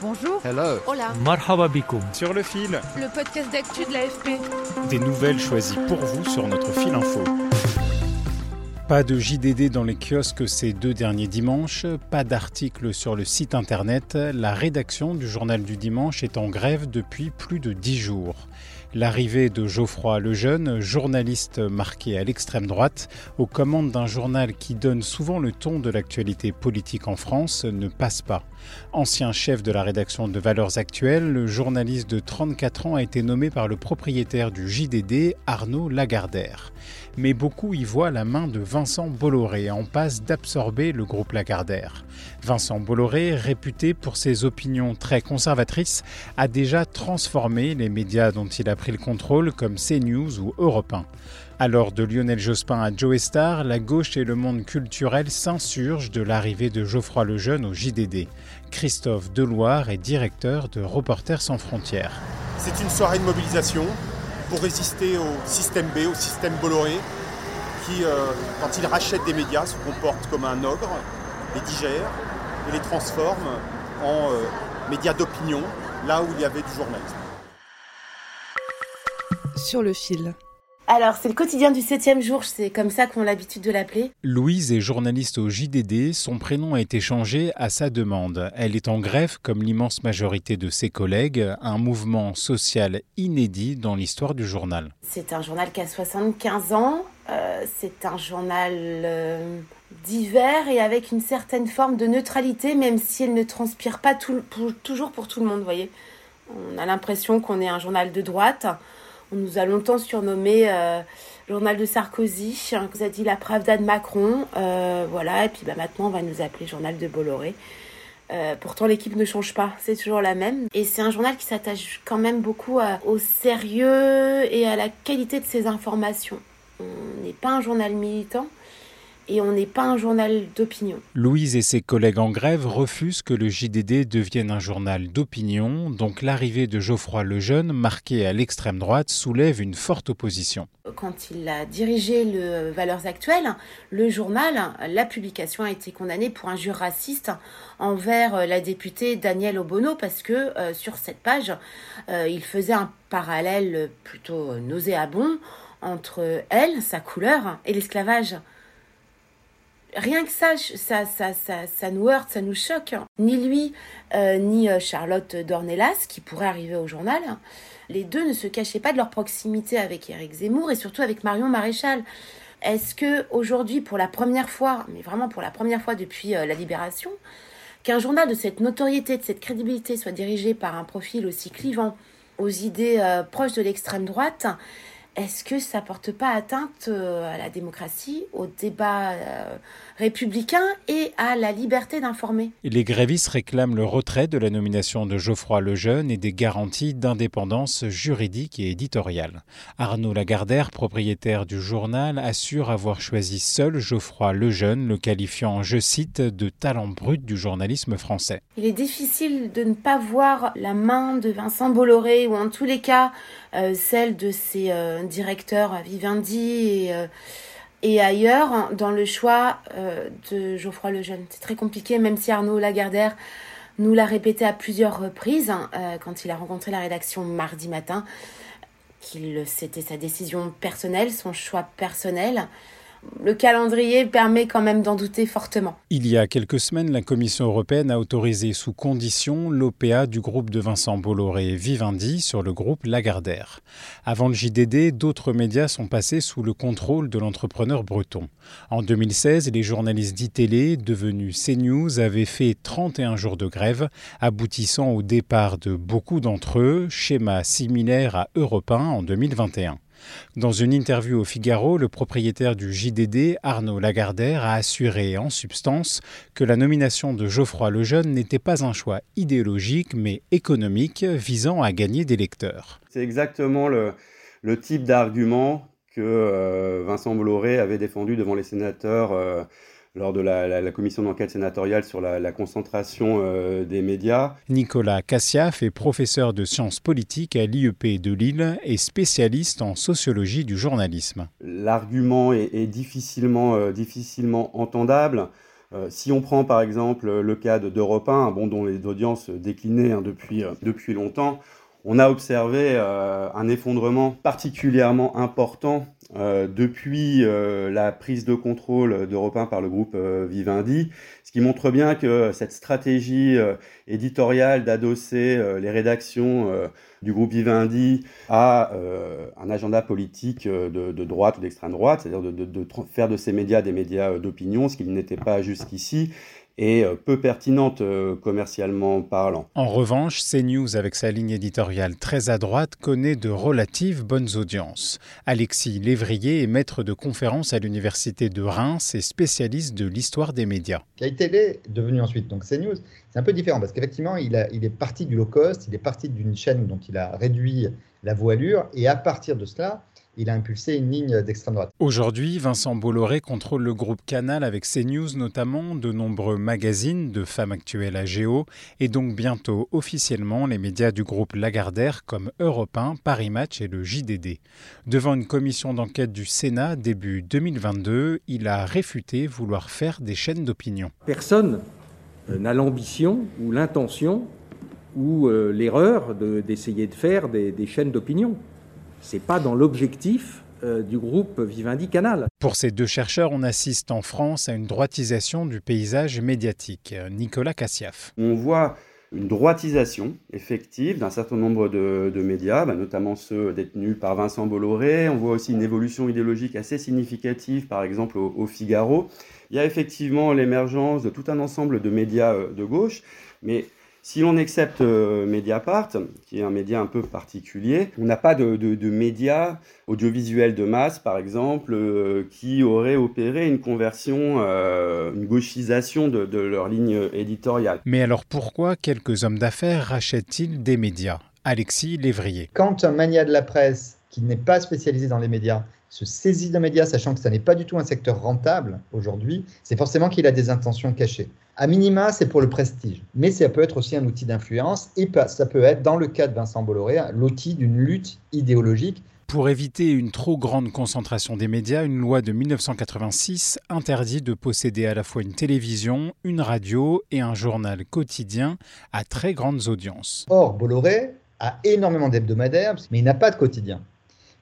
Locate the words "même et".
120.34-120.84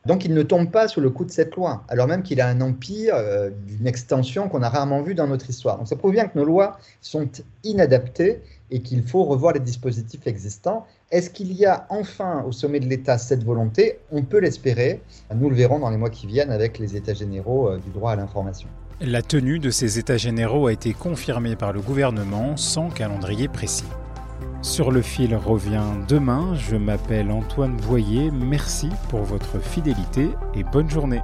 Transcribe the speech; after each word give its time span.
Donc 0.06 0.24
il 0.24 0.34
ne 0.34 0.42
tombe 0.42 0.70
pas 0.70 0.86
sous 0.86 1.00
le 1.00 1.10
coup 1.10 1.24
de 1.24 1.30
cette 1.30 1.56
loi, 1.56 1.82
alors 1.88 2.06
même 2.06 2.22
qu'il 2.22 2.40
a 2.40 2.46
un 2.46 2.60
empire 2.60 3.14
euh, 3.16 3.50
d'une 3.66 3.86
extension 3.86 4.48
qu'on 4.48 4.62
a 4.62 4.68
rarement 4.68 5.02
vue 5.02 5.14
dans 5.14 5.26
notre 5.26 5.50
histoire. 5.50 5.78
Donc 5.78 5.88
ça 5.88 5.96
prouve 5.96 6.12
bien 6.12 6.26
que 6.28 6.38
nos 6.38 6.44
lois 6.44 6.78
sont 7.00 7.28
inadaptées 7.64 8.40
et 8.70 8.80
qu'il 8.80 9.02
faut 9.02 9.24
revoir 9.24 9.52
les 9.52 9.60
dispositifs 9.60 10.26
existants. 10.26 10.86
Est-ce 11.10 11.28
qu'il 11.30 11.52
y 11.52 11.66
a 11.66 11.86
enfin 11.88 12.44
au 12.46 12.52
sommet 12.52 12.78
de 12.78 12.86
l'État 12.86 13.18
cette 13.18 13.42
volonté? 13.42 13.98
On 14.12 14.22
peut 14.22 14.38
l'espérer. 14.38 15.00
Nous 15.34 15.50
le 15.50 15.56
verrons 15.56 15.80
dans 15.80 15.90
les 15.90 15.96
mois 15.96 16.10
qui 16.10 16.26
viennent 16.26 16.52
avec 16.52 16.78
les 16.78 16.96
États 16.96 17.14
généraux 17.14 17.68
euh, 17.68 17.78
du 17.78 17.90
droit 17.90 18.12
à 18.12 18.16
l'information. 18.16 18.68
La 19.00 19.22
tenue 19.22 19.58
de 19.58 19.70
ces 19.70 19.98
États 19.98 20.16
généraux 20.16 20.68
a 20.68 20.72
été 20.72 20.92
confirmée 20.92 21.56
par 21.56 21.72
le 21.72 21.80
gouvernement 21.80 22.56
sans 22.56 22.88
calendrier 22.90 23.48
précis. 23.48 23.84
Sur 24.62 24.90
le 24.90 25.02
fil 25.02 25.34
revient 25.36 25.84
demain. 26.08 26.54
Je 26.54 26.76
m'appelle 26.76 27.30
Antoine 27.30 27.76
Boyer. 27.76 28.30
Merci 28.30 28.90
pour 29.08 29.22
votre 29.22 29.60
fidélité 29.60 30.30
et 30.54 30.64
bonne 30.64 30.90
journée. 30.90 31.20